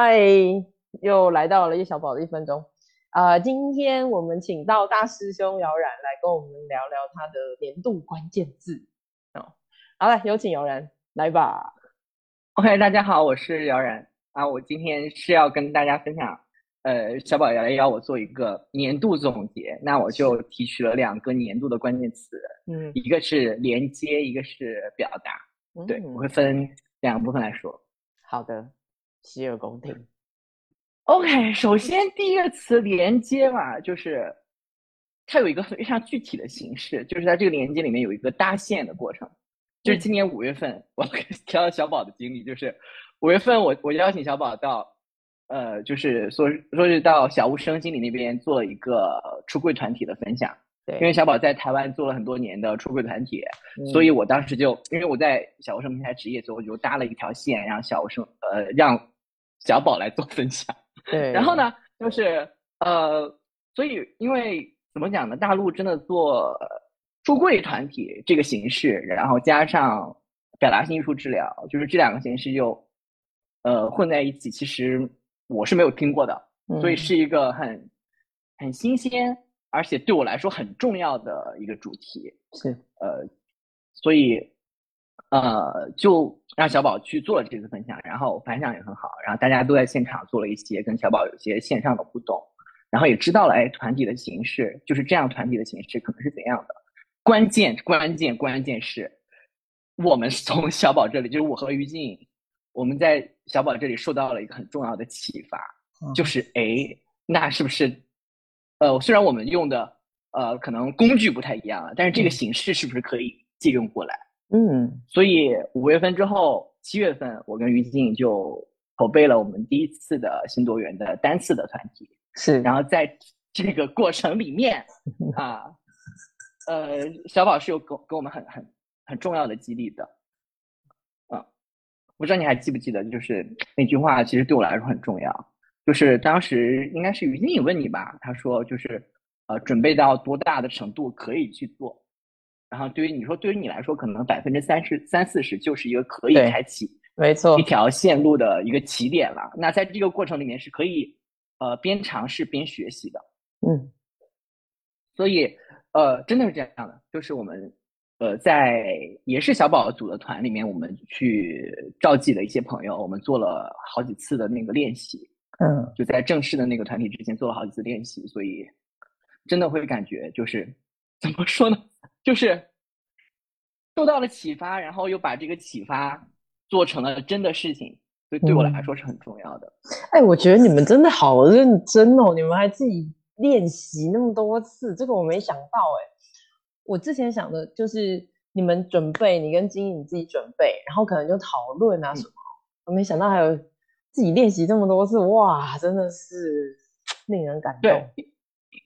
[0.00, 0.16] 嗨，
[1.02, 2.64] 又来到了叶小宝的一分钟。
[3.10, 8.80] 啊，今天我们请到大师兄姚然来跟我们聊聊他的年度关键字。
[9.34, 9.54] 哦，
[9.98, 11.74] 好了，有请姚然来吧。
[12.54, 14.46] OK，大家好，我是姚然啊。
[14.46, 16.40] 我今天是要跟大家分享，
[16.82, 25.84] 呃，小宝来邀我做一个年度总结，那我就提取了两个年度的关键词，嗯，一个是连接，一个是表达。
[25.88, 26.70] 对，我会分
[27.00, 27.82] 两个部分来说。
[28.22, 28.70] 好的，
[29.28, 29.94] 洗耳恭听。
[31.04, 34.34] OK，首先第一个词连接嘛，就是
[35.26, 39.28] 它有一个非常具体的形式，就是在这个连接里面有一个搭线的过程。
[39.82, 42.74] 就是今年五月份，我提到小宝的经历，就是
[43.20, 44.86] 五月份我我邀请小宝到，
[45.48, 50.54] 呃，就是说说是到小屋生经理那边做一个出柜团体的分享。
[50.84, 53.42] 对，因为小宝在台湾做了很多年的出柜团体，
[53.92, 58.98] 所以我当时就因为我在小屋生平台职业，所以我就搭了一条线，让小屋生呃让
[59.60, 60.74] 小宝来做分享。
[61.10, 62.48] 对，然后呢，就是
[62.80, 63.28] 呃，
[63.74, 65.36] 所以因为怎么讲呢？
[65.36, 66.58] 大陆真的做
[67.24, 70.14] 出柜团体这个形式，然后加上
[70.58, 72.88] 表达性艺术治疗，就是这两个形式就
[73.62, 74.50] 呃混在一起。
[74.50, 75.08] 其实
[75.46, 76.48] 我是没有听过的，
[76.80, 77.90] 所以是一个很
[78.58, 79.36] 很新鲜，
[79.70, 82.32] 而且对我来说很重要的一个主题。
[82.52, 83.26] 是呃，
[83.94, 84.52] 所以。
[85.30, 92.42] 呃，就让小宝去做了这次分享，然后反响也很好，然后大家都在现场做了一些跟小宝有些线上的互动，
[92.90, 96.74] 然后也知道了，哎，团体的形式就是这样，团体的形式可能是怎样的。
[97.22, 99.10] 关键关键关键是，
[99.96, 102.18] 我们从小宝这里，就是我和于静，
[102.72, 105.60] 我们在小宝这里受到了一个很重要的启发，
[106.14, 106.88] 就是哎，
[107.26, 108.02] 那是不是，
[108.78, 109.96] 呃，虽然我们用的
[110.30, 114.18] 呃可能工具不太一样了，但是这个形式是不是可以借用过来？
[114.50, 122.08] 嗯，所以五月份之后，七月份我跟于静就筹备了我们第一次的新多元的单次的团体。
[122.34, 123.10] 是，然后在
[123.52, 124.82] 这个过程里面
[125.36, 125.64] 啊，
[126.66, 128.66] 呃，小宝是有给给我们很很
[129.04, 130.02] 很重要的激励的。
[131.28, 131.44] 啊，
[132.16, 133.46] 不知道你还记不记得，就是
[133.76, 135.52] 那句话，其实对我来说很重要。
[135.84, 139.02] 就是当时应该是于静问你吧，他说就是
[139.46, 142.02] 呃，准备到多大的程度可以去做。
[142.70, 149.50] 然后对于你说，对于你来说，可能百分之三十三四十就是一个可以开启没错一条线路的一个起点了。
[149.56, 151.16] 那在这个过程里面是可以
[151.58, 153.20] 呃边尝试边学习的。
[153.66, 153.90] 嗯，
[155.16, 155.50] 所以
[155.92, 157.72] 呃真的是这样的，就是我们
[158.18, 158.84] 呃在
[159.24, 165.18] 也是小宝组的团里面，我们去召集了一些朋友，我们做了好几次的那个练习。
[165.58, 168.64] 嗯，就在正式的那个团体之前做了好几次练习，所以
[169.46, 170.72] 真的会感觉就是
[171.18, 171.76] 怎么说呢？
[172.24, 172.68] 就是
[173.96, 176.28] 受到了启发，然后又把这个启发
[176.68, 177.98] 做成了真的事情，
[178.28, 179.72] 所以对我来说是很重要的。
[180.12, 186.00] 哎，我觉得你们真的好认真哦，你们还自己练习那么多次，这个我没想到哎。
[186.84, 192.32] 我之前想的就是你们准备，你跟金颖自己准备，然后可能就讨论啊什么。
[192.86, 193.54] 我没想到还有
[194.10, 196.74] 自己练习这么多次，哇，真的是
[197.28, 197.92] 令人感动。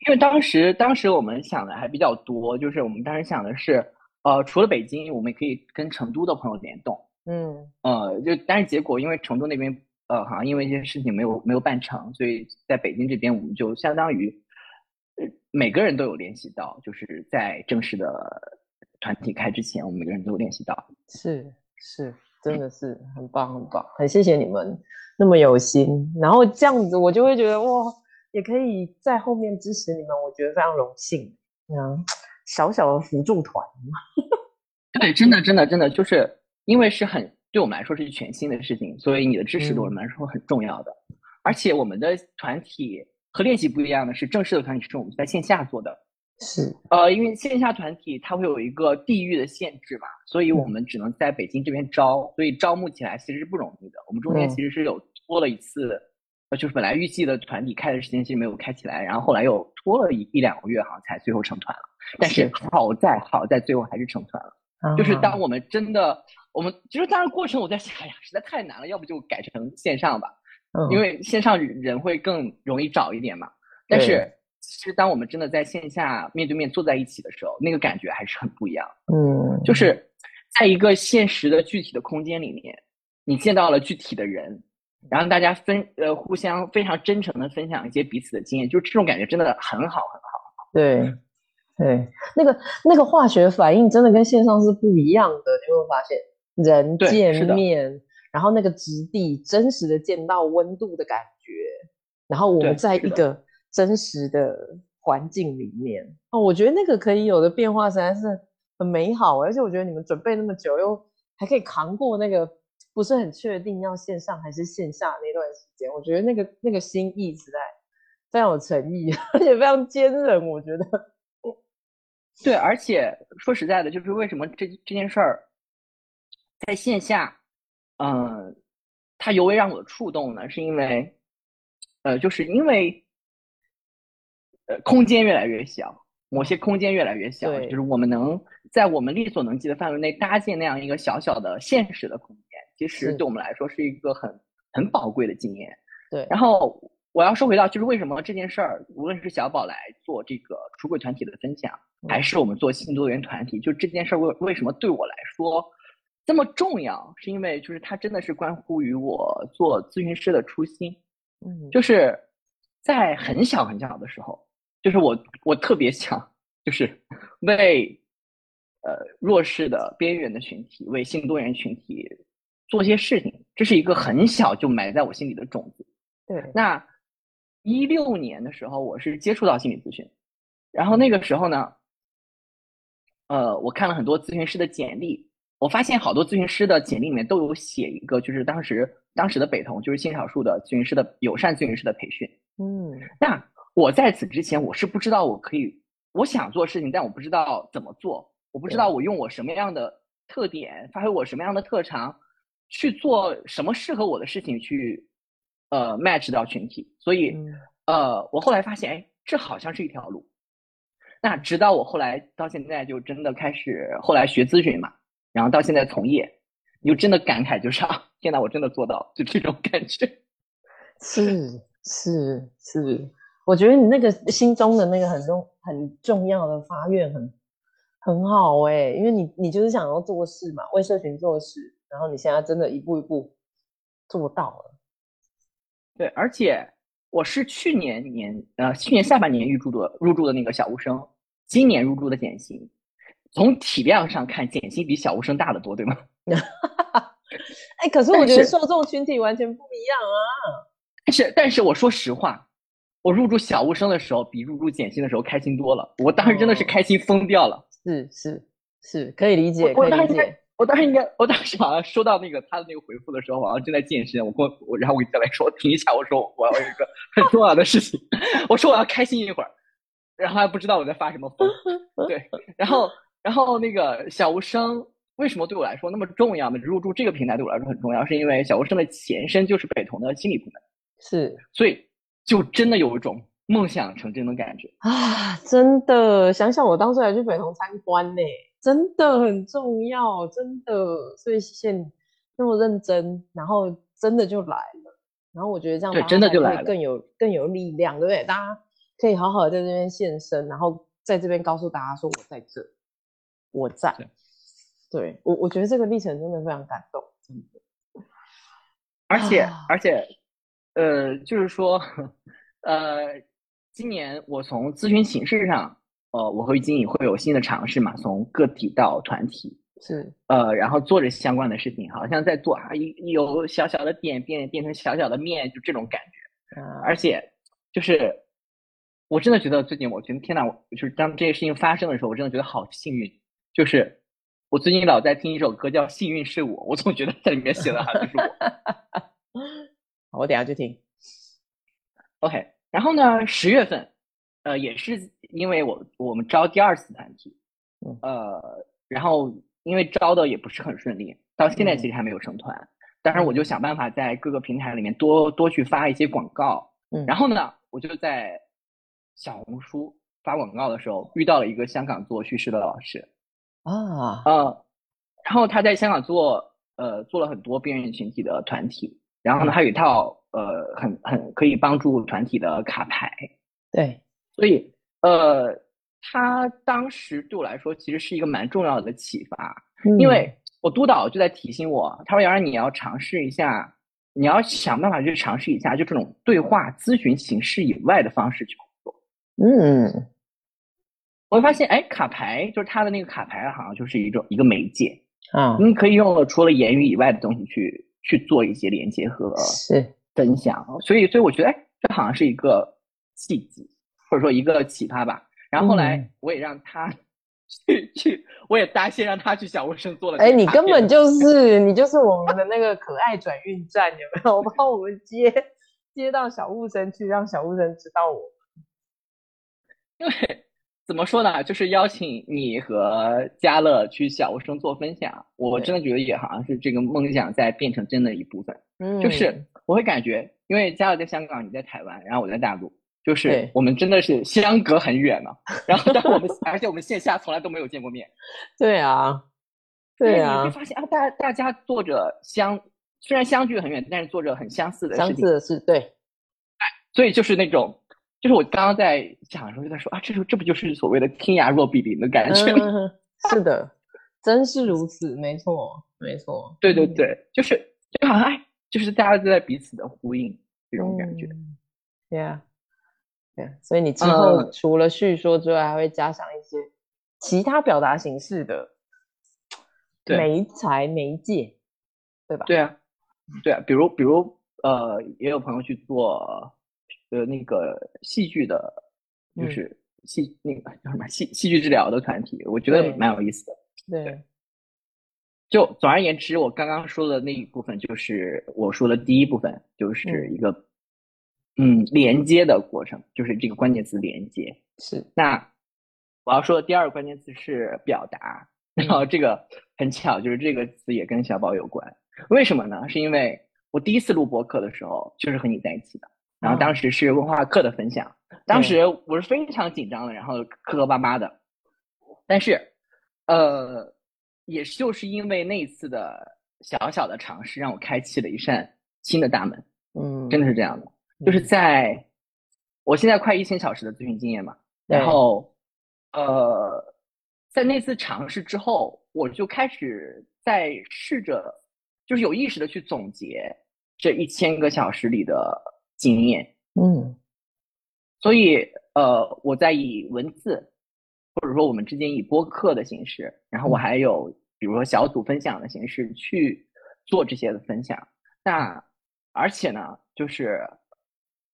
[0.04, 3.86] 因为当时，当时我们想的还比较多，就是我们当时想的是，
[4.22, 9.76] 呃，除了北京，我们也可以跟成都的朋友联动，嗯，呃，就但是结果因为成都那边，
[10.08, 14.28] 呃，好像因为一些事情没有没有办成，所以在北京这边我们就相当于，
[15.18, 18.12] 呃，每个人都有联系到，就是在正式的
[19.00, 21.46] 团体开之前，我们每个人都有联系到，是
[21.76, 22.12] 是，
[22.42, 24.76] 真的是很棒很棒，很谢谢你们
[25.16, 27.94] 那么有心，然后这样子我就会觉得哇。
[28.32, 31.34] 也可以在后面支持你们，我觉得非常荣幸。
[31.69, 32.04] 嗯，
[32.47, 33.65] 小小的辅助团
[35.00, 36.28] 对，真的，真的，真的，就是
[36.65, 40.94] 因为是很对我们来说是全新的事情，所以你的支持对我们来说很重要的。
[41.42, 45.97] 而且我们的团体和练习不一样的是，正式的团体是我们在线下做的。
[46.41, 53.98] 是，呃，因为线下团体它会有一个地域的限制嘛，所以我们只能在北京这边招，所以招募起来其实是不容易的。
[54.09, 56.01] 我们中间其实是有拖了一次。
[56.57, 61.83] 就是本来预计的团体开的时间其实没有开起来，然后后来又拖了一一两个月，好像才最后成团了。
[62.19, 64.97] 但是好在好在最后还是成团了。
[64.97, 66.22] 就是当我们真的，
[66.53, 70.28] 我们其实当然过程我在想，哎呀，实在太难了，要不就改成线上吧，
[70.91, 73.49] 因为线上人会更容易找一点嘛。
[73.89, 74.28] 但是
[74.60, 78.87] 其实当我们真的在线下面对面坐在一起的时候，那个感觉还是很不一样。
[79.13, 80.04] 嗯，就是
[80.59, 82.77] 在一个现实的具体的空间里面，
[83.25, 84.63] 你见到了具体的人。
[85.10, 90.72] 然后大家分呃互相非常真诚的分享一些彼此的经验，就这种感觉真的很好很好。
[90.72, 91.15] 对，
[91.77, 96.19] 对，那个那个化学反应真的跟线上是不一样的，你会发现？
[96.54, 97.99] 人见面，
[98.31, 101.51] 然后那个质地真实的见到温度的感觉，
[102.28, 104.54] 然后我们在一个真实的
[105.01, 106.04] 环境里面。
[106.31, 108.39] 哦，我觉得那个可以有的变化实在是
[108.78, 111.03] 很美好，而且我觉得你们准备那么久，又
[111.39, 112.47] 还可以扛过那个
[112.94, 117.59] 不是很确定要线上还是线下那段时间，我觉得那个那个心意实在
[118.30, 120.84] 非常有诚意， 而且非常坚韧，我觉得。
[122.42, 125.42] 对，而且说实在的，就是为什么这这件事儿
[126.66, 127.39] 在线下，
[127.98, 128.56] 嗯、
[129.18, 130.48] 它尤为让我触动呢？
[130.48, 131.15] 是因为，
[132.03, 133.04] 呃，就是因为，
[134.66, 138.42] 呃，空间越来越小，某些空间越来越小，就是我们能
[138.72, 142.52] 在我们力所能及的范围内搭建那样一个小小的现实的空间，
[142.88, 144.40] 其实对我们来说是一个很
[144.72, 145.70] 很宝贵的经验。
[146.10, 146.80] 对，然后
[147.12, 151.72] 我要说回到，就是为什么这件事儿，无论是小宝来做这个出柜团体的分享，
[152.08, 152.22] 还嗯。
[152.22, 155.64] 是我们做性多元团体，就这件事儿为为什么对我来说
[156.24, 160.94] 这么重要，是因为就是它真的是关乎于我做咨询师的初心，
[161.46, 162.18] 嗯，就是
[162.82, 164.38] 在很小很小的时候，
[164.82, 166.30] 就是我我特别想
[166.64, 167.00] 就是
[167.40, 167.98] 为
[168.82, 172.06] 呃弱势的边缘的群体，为性多元群体
[172.72, 175.84] 做些事情，这是一个很小就埋在我心里的种子。
[176.27, 176.83] 对，那
[177.65, 180.09] 一六年的时候，我是接触到心理咨询，
[180.71, 181.71] 然后那个时候呢，
[183.28, 185.28] 呃，我看了很多咨询师的简历，
[185.59, 192.27] 我发现好多咨询师的简历里面都有写一个，就是当时当时的北同就是性少数的咨询师的友善咨询师的培训。
[192.57, 193.39] 嗯，那
[193.75, 195.78] 我在此之前，我是不知道我可以，
[196.13, 199.92] 我想做事情，但我不知道怎么做，我不知道我用我什么样的
[200.27, 202.18] 特点，发挥我什么样的特长，
[202.72, 205.07] 去做什么适合我的事情去，
[205.69, 206.91] 呃，match 到群体。
[206.98, 207.54] 所以，嗯
[207.84, 210.27] 呃，我后来发现，哎，这好像是一条路。
[211.21, 214.91] 那直到我后来到现在，就真的开始后来学咨询嘛，
[215.33, 216.27] 然后到现在从业，
[216.80, 220.07] 你就真的感慨就是 啊，天呐，我真的做到，就这种感觉。
[220.98, 223.10] 是是是，
[223.45, 227.33] 我觉得你那个心中的那个很重很重要的发愿很
[228.01, 231.60] 很好哎、因为你你就是想要做事嘛，为社群做事，
[231.92, 233.36] 然后你现在真的一步一步
[234.09, 234.74] 做到了，
[235.98, 236.66] 对，而且
[237.10, 241.06] 我是去年年呃去年下半年入驻的入住的那个小无声，
[241.47, 242.71] 今年入住的简心。
[243.30, 245.97] 从体量上看，简心比小无声大得多，对吗？
[247.77, 250.68] 哎、可是我觉得受众群体完全不一样啊，
[251.04, 252.48] 但是但是我说实话，
[253.03, 255.94] 我入住小无声的时候，比入住简心的时候开心多了。
[255.98, 257.66] 我当时真的是哦开心疯掉了。
[257.85, 258.47] 是是
[258.83, 264.25] 是，可以理解，可以理解，我当时应该，我当时好像收到那个他的那个回复的时候，好像正在健身。
[264.25, 267.99] 我跟我我，然后我再来说，停一下，我说我要有一个很重要的事情，
[268.49, 269.50] 我说我要开心一会儿，
[270.16, 271.50] 然后还不知道我在发什么疯。
[272.06, 272.23] 对，
[272.56, 272.88] 然后
[273.25, 276.59] 然后那个小无声为什么对我来说那么重要呢？
[276.59, 280.62] 入驻这个平台对我来说很重要，是因为小无声的前身就是北同的心理部门，
[281.00, 281.85] 是所以
[282.25, 284.68] 就真的有一种梦想成真的感觉。
[284.78, 288.23] 啊，真的，想想我当初还去北同参观呢，
[288.62, 291.85] 真的很重要，真的，所以谢谢你
[292.37, 295.00] 那么认真，然后真的就来了，
[295.32, 298.25] 然后我觉得这样对真的就来了更有更有力量，对不对？
[298.25, 298.62] 大家
[298.99, 302.64] 可以好好地在这边现身，然后在这边告诉大家说我在这，
[303.50, 304.09] 我在对，
[304.92, 308.04] 对我我觉得这个历程真的非常感动，真的，
[309.08, 310.06] 而且啊而且，
[310.75, 311.80] 呃，就是说，
[312.62, 313.20] 呃，
[313.72, 315.76] 今年我从咨询形式上，
[316.12, 326.61] 呃，我和经理会有新的尝试嘛，从个体到团体，是呃，然后做着相关的事情，好像在做啊，一有小小的点变变成小小的面，就这种感觉。
[326.61, 327.23] 嗯，而且，
[327.73, 328.14] 就是
[329.09, 333.11] 我真的觉得最近，我觉得天呐，我就是当这些事情发生的时候，我真的觉得好幸运。
[333.54, 334.00] 就是
[334.50, 338.23] 我最近老在听一首歌叫《幸运是我》，我总觉得在里面写的好像就是我。
[340.12, 340.78] 好，我等下去听
[342.21, 343.88] ，OK，然后呢，十月份，
[344.44, 347.37] 呃，也是因为我我们招第二次团体，
[347.87, 347.99] 嗯。
[348.02, 349.32] 呃，然后
[349.62, 351.92] 因为招的也不是很顺利，到现在其实。
[351.94, 352.68] 还没有成团。
[353.02, 353.32] 但是，我。
[353.32, 356.72] 就想办法在各个平台里面多多去发一些广告。
[356.90, 357.04] 嗯。
[357.06, 358.40] 然后呢，我就在
[359.14, 363.08] 小红书发广告的时候遇到了一个香港做叙事的老师，
[363.64, 364.64] 啊，呃，
[365.25, 373.12] 然后他在香港做呃做了很多边缘群体的团体，然后呢，他有一套呃很很可以帮助团体的卡牌，
[373.70, 374.00] 对，
[374.34, 374.72] 所以
[375.02, 375.54] 呃，
[376.00, 379.54] 他当时对我来说其实是一个蛮重要的启发，
[379.98, 380.08] 因嗯。
[380.08, 383.74] 为我督导就在提醒我，他说：“杨然，你要尝试一下，
[384.12, 389.02] 你要想办法去尝试一下，就这种对话咨询形式以外的方式去工作。”
[389.44, 390.06] 嗯。
[391.28, 394.96] 我会发现，哎，卡牌就是他的那个卡牌，好像就是一种一个媒介，
[395.32, 399.84] 啊，你可以用了除了言语以外的东西去去做一些连接和是。
[400.14, 400.64] 分享。
[400.82, 402.72] 所以，所以我觉得，哎，这好像是一个
[403.16, 403.68] 契机，
[404.12, 405.26] 或者说一个启发吧。
[405.50, 406.90] 然后后来我也让他
[407.66, 410.19] 去去，我也答谢让他去小物生做了。
[410.19, 414.42] 哎，你根本就 是你就是我们的那个可爱转运站，有没有？
[414.54, 415.33] 帮我们接
[415.95, 418.21] 接到小物生去，让小物生知道我。
[419.97, 420.12] 因为
[420.87, 428.54] 怎么说呢，就是邀请你和嘉乐去小物生做分享，我真的觉得也好像是这个梦想在变成真的一部分。
[428.78, 432.71] 嗯，就是我会感觉，因为嘉乐在香港，你在台湾，然后我在大陆。
[433.04, 435.30] 就是我们真的是相隔很远呢，
[435.66, 438.09] 然后但我们 而且我们线下从来都没有见过面。
[438.59, 439.25] 对啊，
[439.99, 442.61] 对啊，你会发现啊，大大家做着相
[443.00, 445.78] 虽然相距很远，但是做着很相似的相似的事，对。
[445.78, 447.76] 哎，所以就是那种，
[448.21, 452.92] 就是我刚刚在讲的时候就在说啊，这这不就是所谓的天涯若比邻的感觉吗？
[453.30, 453.68] 是的，
[454.23, 456.56] 真是如此，没错，没错。
[456.61, 457.56] 对对对，就是
[458.00, 458.40] 就好像哎，
[458.71, 460.38] 就是大家都在彼此的呼应
[460.71, 461.28] 这种感觉。
[462.09, 462.40] 对啊。
[463.34, 466.58] 对，所以你之后除了叙说之外，还会加上一些
[467.18, 468.68] 其他表达形式的
[470.04, 471.56] 媒材媒介，
[472.28, 472.44] 对吧？
[472.44, 472.76] 对啊，
[473.42, 476.52] 对啊，比如比如呃，也有朋友去做
[477.08, 478.70] 呃那个戏剧的，
[479.34, 483.52] 就是戏那个叫什么戏戏剧治疗的团体，我觉得蛮有意思的。
[483.90, 484.22] 对，
[485.48, 490.66] 就总而言之，我刚刚说的那一部分就是我说的第一部分，就是一个。
[491.56, 494.56] 嗯，连接的过程就是这个关键词连接。
[494.78, 495.50] 是，那
[496.25, 501.94] 我要说的第二个关键词是表达，然后这个很巧，就是这个词也跟小宝有关。
[502.30, 502.88] 为什么呢？
[502.88, 503.38] 是因为
[503.71, 506.09] 我第一次录播客的时候就是和你在一起的，
[506.40, 508.14] 然后当时是文化课的分享，
[508.47, 511.40] 当时我是非常紧张的，然后磕磕巴巴的，
[512.26, 512.61] 但是，
[513.26, 513.94] 呃，
[514.47, 518.68] 也就是因为那一次的小小的尝试，让我开启了一扇
[519.02, 519.62] 新的大门。
[519.94, 520.87] 嗯，真的是这样的。
[521.24, 522.04] 就是在
[522.84, 524.56] 我现在快一千小时的咨询经验嘛，
[524.88, 525.54] 然后
[526.12, 526.94] 呃，
[527.50, 531.54] 在那次尝试之后，我就开始在试着，
[532.06, 533.54] 就是有意识的去总结
[533.96, 535.62] 这一千个小时里的
[535.96, 536.56] 经验。
[536.74, 537.16] 嗯，
[538.18, 538.58] 所以
[538.94, 540.72] 呃，我在以文字，
[541.36, 546.66] 或者说我们之间以播客的形式，然后我还有比如说小组分享的形式去
[547.06, 547.96] 做这些的分享。
[548.44, 548.84] 那
[549.30, 550.68] 而且呢，就是。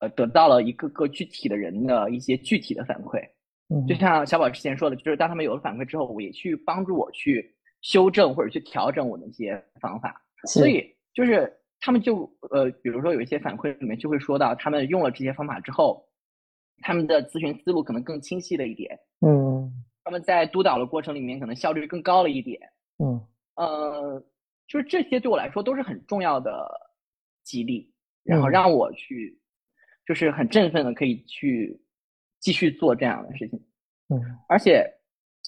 [0.00, 3.20] 呃，得到了一个个具体的人的一些具体的反馈，
[3.68, 16.08] 嗯，就像小宝之前说的，就是当他们有了反馈之后，我也去帮助我去修正或者去调整我的一些方法，所以就是他们就呃，比如说有一些反馈里面就会说到，他们用了这些方法之后，
[16.80, 19.72] 他们的咨询思路可能更清晰了一点，嗯，
[20.04, 22.60] 他们在督导的过程里面可能效率更高了一点，
[23.02, 23.20] 嗯，
[23.56, 24.24] 呃，
[24.68, 26.68] 就是这些对我来说都是很重要的
[27.42, 29.36] 激励，然后让我去。
[30.08, 31.78] 就是很振奋的，可以去
[32.40, 33.62] 继续做这样的事情。
[34.08, 34.90] 嗯，而且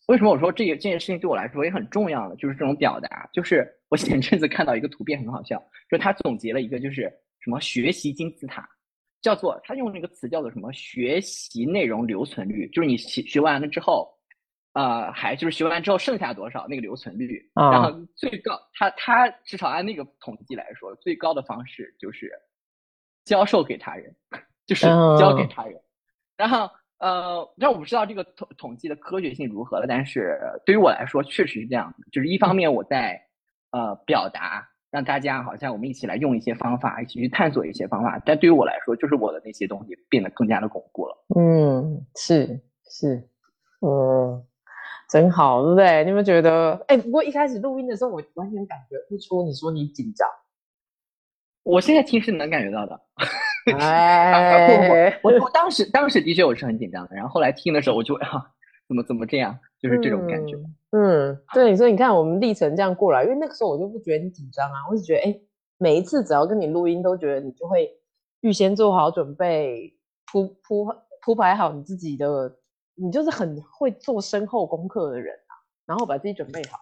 [0.09, 2.37] 为什么我说这个这件事情对我来说也很重要呢？
[2.37, 3.27] 就是这种表达。
[3.33, 5.59] 就是我前阵子看到一个图片很好笑，
[5.91, 8.69] 就是他总结了一个就是什么学习金字塔，
[9.23, 14.13] 叫做他用那个词叫做什么学习内容留存率，就是你学学完了之后，
[14.75, 17.51] 呃，还就是学完之后剩下多少那个留存率。
[17.55, 22.31] 然后最高，他他至少按那个统计来说，最高的方式就是
[23.25, 24.15] 教授给他人。
[24.71, 24.87] 就是
[25.19, 25.75] 交给他人，
[26.37, 32.07] 然后呃，让我不知道这个统统计的科学性如何了，但是对于我来说确实是这样的。
[32.13, 33.21] 就是一方面我在
[33.73, 41.17] 呃表达，让大家好像我们一起来用一些方法，一起去探索一些方法，但对于我来说，就是我的那些东西变得更加的巩固了。
[41.37, 43.29] 嗯，是是，
[43.81, 44.47] 嗯，
[45.09, 46.05] 真好，对不对？
[46.05, 46.81] 你们觉得？
[46.87, 50.29] 哎，不过一开始录音的时候，我完全感觉不出你说你紧张，
[51.65, 53.01] 我现在其实能感觉到的。
[53.79, 58.51] 哎，我我当时当时的确我是很紧张的，然后后来听的时候我就啊，
[58.89, 60.57] 怎么怎么这样，就是这种感觉。
[60.93, 65.41] 嗯，对，所以你看我们历程这样过来，因为那个时候我就不觉得你紧张啊，我就觉得哎，
[65.79, 67.91] 每一次只要跟你录音，都觉得你就会
[68.41, 69.95] 预先做好准备，
[70.33, 72.57] 铺铺铺排好你自己的，
[72.95, 75.53] 你就是很会做深厚功课的人啊，
[75.87, 76.79] 然后把自己准备好，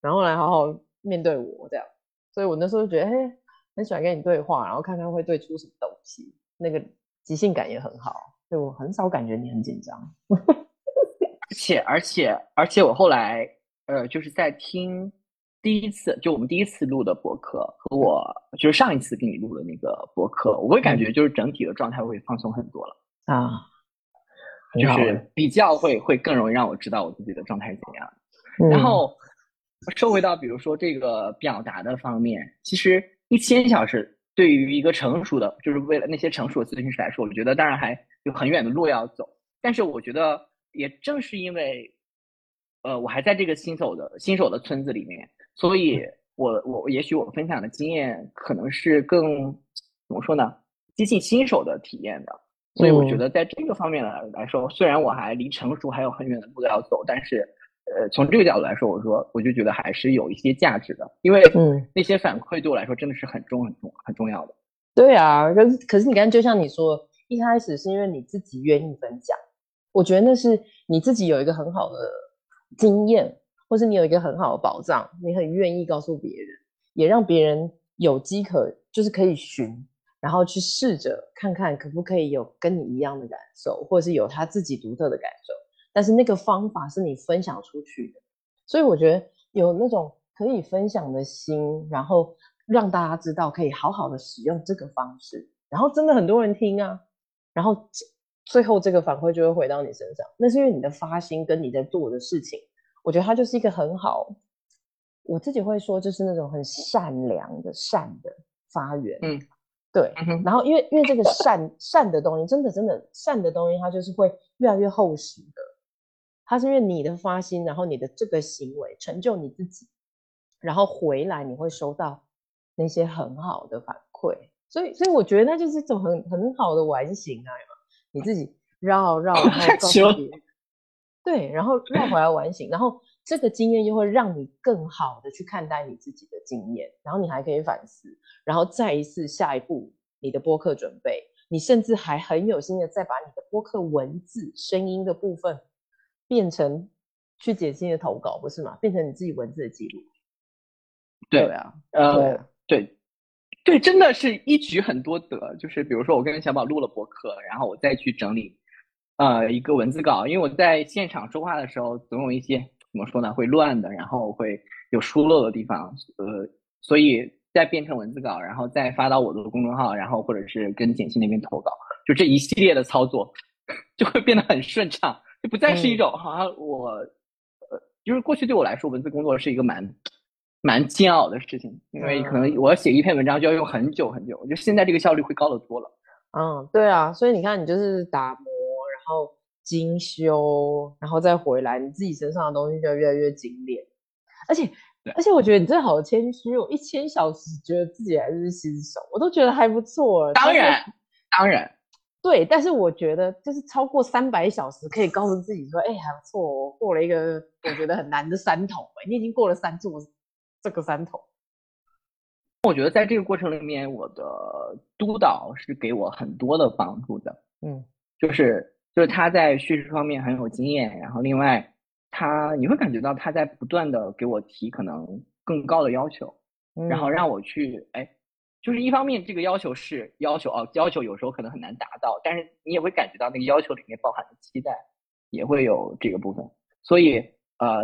[0.00, 1.84] 然后来好好面对我这样，
[2.32, 3.36] 所以我那时候就觉得哎。
[3.74, 6.82] 很喜欢跟你对话，然后看看会对出什么东西，那个
[7.24, 8.14] 即兴感也很好，
[8.48, 9.98] 所以我很少感觉你很紧张。
[10.28, 13.48] 而且而且而且，我后来
[13.86, 15.10] 呃，就是在听
[15.62, 18.22] 第一次，就我们第一次录的博客和我
[18.58, 23.60] 就是上一次给你录的那个博客，我会感觉就是整体的状态会放松很多了啊，
[24.78, 28.12] 就是比较会会更容易让我知道我自己的状态是怎样。
[28.70, 29.16] 然后
[29.96, 33.02] 说回到比如说这个表达的方面，其实。
[33.32, 39.26] 一千小时对于一个成熟的，就是为了那些成熟的咨询师来说，我觉得当然还有很远的路要走。
[39.62, 40.38] 但是我觉得，
[40.72, 41.90] 也正是因为，
[42.82, 45.98] 呃，我还在这个新手的新手的村子里面，所以
[46.34, 49.50] 我我也许我分享的经验可能是更
[50.06, 50.54] 怎么说呢，
[50.94, 52.38] 接近新手的体验的。
[52.74, 57.48] 所以我觉得在这个方面来来说，虽然我还离成熟还有很远的路要走，但是，
[57.84, 64.54] 呃，从这个角度来说，我说我就觉得还是有一些价值的，因为嗯，那些反馈对我来说真的是很重很重很重要的。
[64.94, 66.98] 对啊，可是可是你刚才就像你说，
[67.28, 69.36] 一开始是因为你自己愿意分享，
[69.92, 71.98] 我觉得那是你自己有一个很好的
[72.78, 73.36] 经验，
[73.68, 76.48] 或是你有一个很好的保障，你很愿意告诉别人，
[76.94, 79.86] 也让别人有机可就是可以寻。
[80.20, 85.52] 然后去试着看看可不可以有跟你一样的感受，或者是有他自己独特的感受。
[85.92, 88.20] 但是那个方法是你分享出去的，
[88.66, 92.34] 所以我觉得有那种可以分享的心，然后
[92.66, 97.00] 让大家知道可以好好的使用这个方式，然后真的很多人听啊，
[97.52, 97.88] 然后
[98.46, 100.26] 最后这个反馈就会回到你身上。
[100.36, 102.58] 那是因为你的发心跟你在做的事情，
[103.02, 104.34] 我觉得它就是一个很好，
[105.24, 108.30] 我自己会说就是那种很善良的善的
[108.72, 109.40] 发源，嗯。
[109.94, 110.10] 对，
[110.42, 115.62] 然后因为因为这个善善的东西，真的真的善的东西，它就是会越来越厚实的。
[116.52, 119.88] 它是因为你的发心，然后你的这个行为成就你自己，
[120.60, 122.22] 然后回来你会收到
[122.74, 124.36] 那些很好的反馈。
[124.68, 127.50] 所以所以我觉得那就是一种很很好的完形啊，
[128.10, 130.42] 你自己绕绕然后告诉别人，
[131.24, 133.00] 对，然后绕回来完形，然后。
[133.24, 138.08] 这个经验又会让你更好的去看待你自己的经验，然后你还可以反思，
[138.42, 145.56] 然后再一次下一步你的播客准备，你甚至还很有心的再把你的播客文字声音的部分
[146.32, 146.88] 变成
[147.38, 148.78] 去解析的投稿，不是吗？
[148.80, 150.00] 变成你自己文字的记录。
[151.28, 152.96] 对啊，呃，对，
[153.64, 158.56] 对，真的是一举很多得，就是比如说我跟小宝录了博客，然后我再去整理
[159.18, 162.66] 呃一个文字稿，因为我在现场说话的时候总有一些。
[162.92, 163.32] 怎么说呢？
[163.32, 166.46] 会乱的，然后会有疏漏的地方，呃，
[166.82, 171.72] 所以再变成文字稿，然后再发到我的公众号，然后或者是跟简讯那边投稿，
[172.06, 173.32] 就这一系列的操作
[173.96, 177.10] 就会变得很顺畅，就不再是一种好像我，呃，
[178.04, 179.94] 就是过去对我来说，文字工作是一个蛮
[180.62, 185.90] 蛮煎熬的事情，因为可能我要写一篇文章就要用很久很久，就现在这个效率会高得多了。
[186.38, 188.44] 嗯，对啊，所以你看，你就是打磨，
[188.94, 189.32] 然后。
[189.64, 193.80] 精修，然后再回来，你自己身上的东西就越来越精炼。
[194.48, 194.68] 而且，
[195.14, 200.32] 而且我觉得你真的好谦虚，我一千小时觉得自己还是新手，我都觉得还不错。
[200.32, 200.82] 当然，
[201.38, 201.70] 当然，
[202.22, 202.44] 对。
[202.44, 210.00] 但是我觉得，就是超过三百小时，可以告诉自己说：“哎，还不错，我过了一个我觉得很难的山头。”哎，你已经过了三座
[210.62, 211.20] 这个山头。
[212.62, 214.24] 我觉得在这个过程里面，我的
[214.96, 217.42] 督导是给我很多的帮助的。
[217.60, 217.84] 嗯，
[218.18, 218.68] 就是。
[218.94, 221.74] 就是他在叙事方面很有经验，然后另外
[222.10, 226.36] 他你会感觉到他在不断的给我提可能更高的要求，
[226.90, 228.06] 然后让我去哎，
[228.62, 234.72] 就是一方面这个要求是要求哦，要求有时候可能很难达到，但是你也会感觉到那个要求里面包含的期待
[235.30, 236.48] 也会有这个部分，
[236.82, 237.18] 所以
[237.58, 237.82] 呃，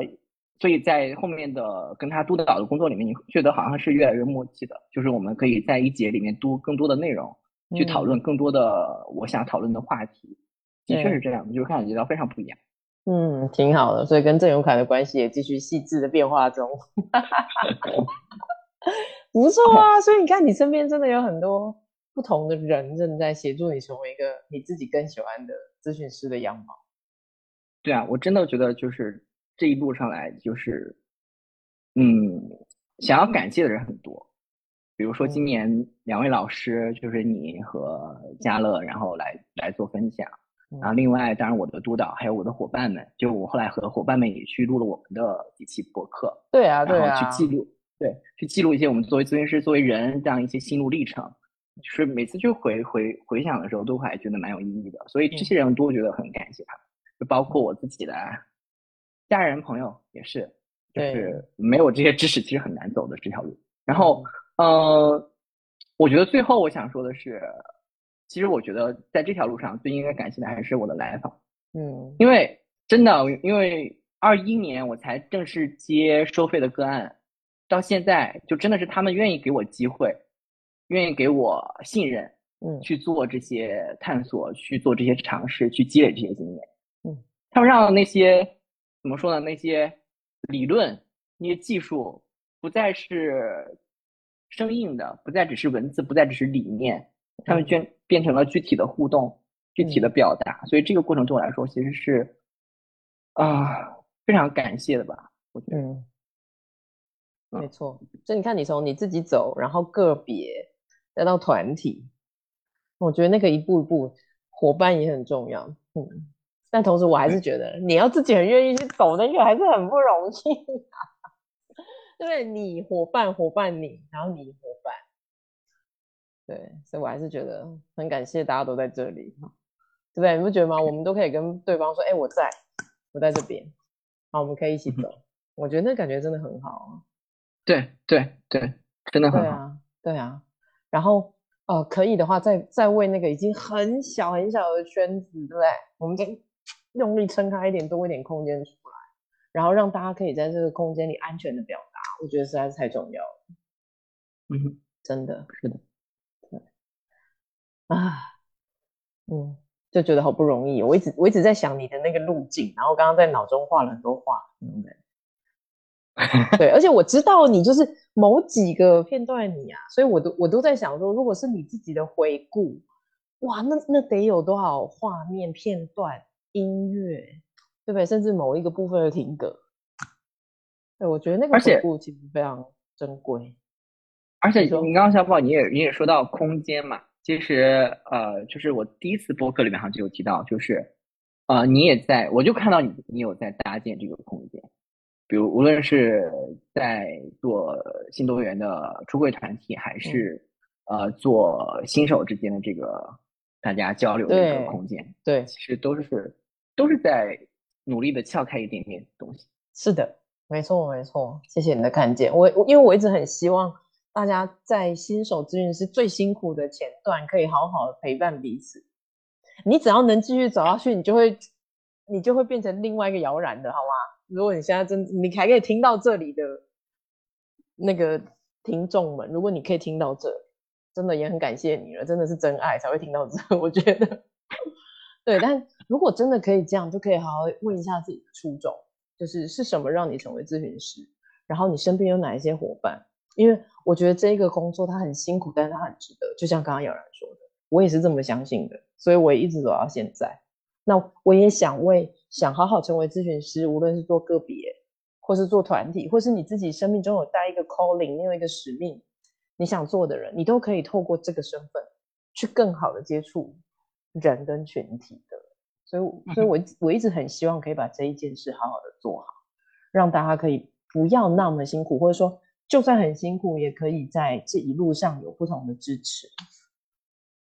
[0.61, 7.37] 所以在后面的跟他督导的工作里面，你觉得好像是越来越默契的，就是我们可以在一节里面多更多的内容，
[7.77, 10.38] 去讨论更多的我想讨论的话题。
[10.87, 12.59] 的确是这样，就是感觉到非常不一样。
[13.05, 16.67] 嗯，挺好的，所以跟郑永凯的关系也继续细致的变化中。
[19.33, 21.75] 不错啊， 所以你看，你身边真的有很多
[22.14, 26.75] 不同的人正在协助你成为一个你自己更喜欢的咨询师的样貌。
[27.83, 29.25] 对啊，我真的觉得就是
[29.57, 30.97] 这一路上来，就是
[31.95, 32.51] 嗯，
[32.99, 34.27] 想要感谢的人很多。
[34.97, 40.29] 比如说今年两位老师，就是你和嘉乐，然后来来做分享。
[40.81, 46.37] 然后，另外，当然，我的督导还有我的伙伴们，就我后来和伙伴们也去录了我们的几期博客。
[46.51, 47.14] 对啊，对啊。
[47.14, 47.67] 去记录，
[47.99, 51.25] 对，去记录一些我们作为咨询师、作为人这样一些心路历程。
[51.83, 54.99] 就是每次去回回回想的时候，都还觉得蛮有意义的。
[55.07, 56.75] 所以这些人都觉得很感谢他，
[57.21, 58.15] 就包括我自己的
[59.29, 60.51] 家人朋友也是，
[60.93, 63.59] 就是没有这些知识，其实很难走的这条路。
[63.85, 64.25] 然后，
[64.57, 65.31] 呃，
[65.97, 67.43] 我觉得最后我想说的是。
[68.31, 71.35] 其实我觉得在这条路上最应该感谢的还是我的来访，
[71.73, 77.17] 嗯，因为真的，因为二一年我才正式接收费的个案，
[77.68, 80.14] 到现在就真的是他们愿意给我机会，
[80.88, 82.24] 愿意给我信任，
[82.61, 86.68] 嗯，去做这些探索，去做这些尝试，去积累这些经验，
[87.04, 87.16] 嗯，
[87.50, 88.42] 他们让那些
[89.02, 89.38] 怎么说呢？
[89.38, 89.92] 那些
[90.48, 90.98] 理论、
[91.37, 92.22] 那些技术
[92.61, 93.78] 不再是
[94.48, 97.07] 生硬的，不再只是文字，不再只是理念，
[97.44, 99.40] 他们变变成了具体的互动、
[99.74, 100.64] 具体的表达。
[100.66, 102.37] 所以这个过程对我来说，其实是
[103.35, 105.31] 啊非常感谢的吧。
[105.52, 106.04] 我觉得，嗯，
[107.51, 108.01] 没错。
[108.25, 110.71] 所以你看，你从你自己走，然后个别
[111.15, 112.07] 再到团体，
[112.99, 114.15] 我觉得那个一步一步，
[114.51, 115.67] 伙伴也很重要。
[115.95, 116.33] 嗯。
[116.71, 120.67] 但同时，我还是觉得你要自己很愿意去走那个，还是很不容易。
[122.19, 122.45] 对 不对？
[122.45, 124.93] 你伙伴伙伴你，然后你伙伴，
[126.47, 129.35] 对，所以我还是觉得很感谢大家都在这里，
[130.15, 130.37] 对不对？
[130.37, 130.79] 你不觉得吗？
[130.79, 132.51] 我们都可以跟对方说：“哎，我在，
[133.13, 133.65] 我在这边，
[134.31, 135.09] 好，我们可以一起走。”
[135.57, 137.03] 我觉得那感觉真的很好。
[137.68, 138.72] 对对对，
[139.12, 139.42] 真的很好。
[139.42, 140.42] 对啊，对啊。
[140.88, 141.35] 然后，
[141.66, 145.68] 呃，可以的话，再再为那个已经很小很小的圈子，对不对？
[145.98, 146.26] 我们再
[146.92, 148.96] 用力撑开一点，多一点空间出来，
[149.52, 152.00] 然后让大家可以在这个空间里安全的表达。
[152.22, 153.44] 我觉得实在是太重要了，
[154.48, 155.78] 嗯，真的是的，
[156.48, 156.61] 对，
[157.88, 158.14] 啊，
[159.26, 159.59] 嗯，
[159.90, 160.83] 就觉得好不容易。
[160.83, 164.96] 我一直我一直在想你的那个路径，然后刚刚在脑中画了很多画，嗯，对，
[166.72, 172.81] 而且我知道你就是某几个片段你啊，所以我都我都在想说，如果是你自己的回顾，
[173.40, 176.20] 哇，那那得有多少画面片段、
[176.52, 177.20] 音乐，
[177.87, 178.04] 对不对？
[178.04, 179.57] 甚至某一个部分的停格。
[180.98, 183.54] 对，我觉得那个回顾其实非常珍贵。
[184.40, 190.85] 而且你刚刚小宝，你也你也说到空间嘛，其实呃，就是我第一次播客里面好像就有提到，就是
[191.46, 194.61] 呃，你也在，我就看到你你有在搭建这个空间，
[195.29, 196.33] 比如无论是
[196.75, 197.07] 在
[197.41, 197.77] 做
[198.11, 200.45] 新多元的出柜团体，还是
[200.87, 203.09] 呃做新手之间的这个
[203.61, 206.37] 大家交流的一个空间，对，其实都是
[206.75, 207.38] 都是在
[207.85, 209.47] 努力的撬开一点点东西。
[209.75, 210.17] 是的。
[210.51, 212.35] 没错，没错，谢谢你的看见。
[212.35, 213.71] 我因为我一直很希望
[214.14, 218.83] 大家在新手咨询师最辛苦的前段，可以好好的陪伴彼此。
[219.67, 221.38] 你只要能继续走下去，你就会
[222.07, 223.93] 你就会变成另外一个摇然的，好吗？
[224.29, 226.43] 如果你现在真你还可以听到这里的
[227.75, 228.21] 那个
[228.62, 230.33] 听众们，如果你可以听到这，
[230.95, 233.59] 真的也很感谢你了，真的是真爱才会听到这。
[233.59, 234.23] 我觉得，
[235.25, 238.75] 对，但如果真的可以这样，就可以好好问一下自己的初衷。
[239.17, 241.01] 就是是什么让你成为咨询师？
[241.49, 243.05] 然后你身边有哪一些伙伴？
[243.35, 246.35] 因为我觉得这个工作它很辛苦，但是它很值得。
[246.38, 250.41] 就像刚刚有人说的，我也是这么相信的，所以我也一直走到现在。
[250.88, 254.57] 那我也想为想好好成为咨询师，无论是做个别，
[255.20, 258.98] 或是做团体，或是你自己生命中有带一个 calling，你有一个使命，
[259.59, 261.83] 你想做的人，你都可以透过这个身份
[262.33, 263.55] 去更好的接触
[264.12, 265.37] 人跟群体的。
[265.85, 269.27] 所以，所以我我一直很希望可以把这一件事好好的做好，
[269.92, 276.27] 让大家可以不要那么辛苦，或者说就算很辛苦，也可以在这一路上有不同的支持。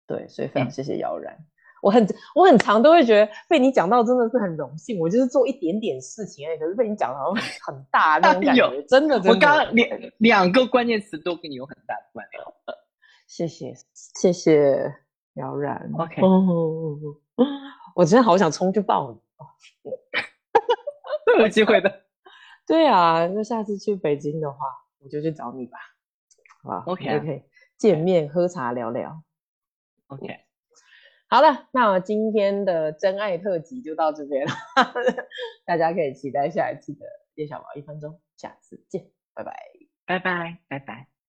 [0.06, 1.38] 对，所以非常谢谢姚然，
[1.82, 7.34] 我很我很常都会觉得被你讲到真的是很荣幸，我就是做一点点事情而已，可是被你讲到
[7.65, 12.44] 很大那种感觉，真的，我刚刚两两个关键词都跟你有很大的关联。
[13.28, 14.94] 谢谢谢谢
[15.36, 16.22] 姚然，OK。
[17.96, 19.46] 我真的好想冲去抱你哦！
[21.39, 22.04] 有机会的。
[22.65, 24.58] 对啊，那下次去北京的话，
[25.00, 25.78] 我就去找你吧。
[26.63, 27.44] 好，OK OK，
[27.78, 29.22] 见面喝茶聊聊。
[30.08, 30.28] OK，
[31.30, 34.52] 好了，那我今天的真爱特辑就到这边了，
[35.65, 39.54] 大家可以期待下一次的叶小宝一分钟，下次见，拜拜，
[40.06, 41.10] 拜拜，拜拜。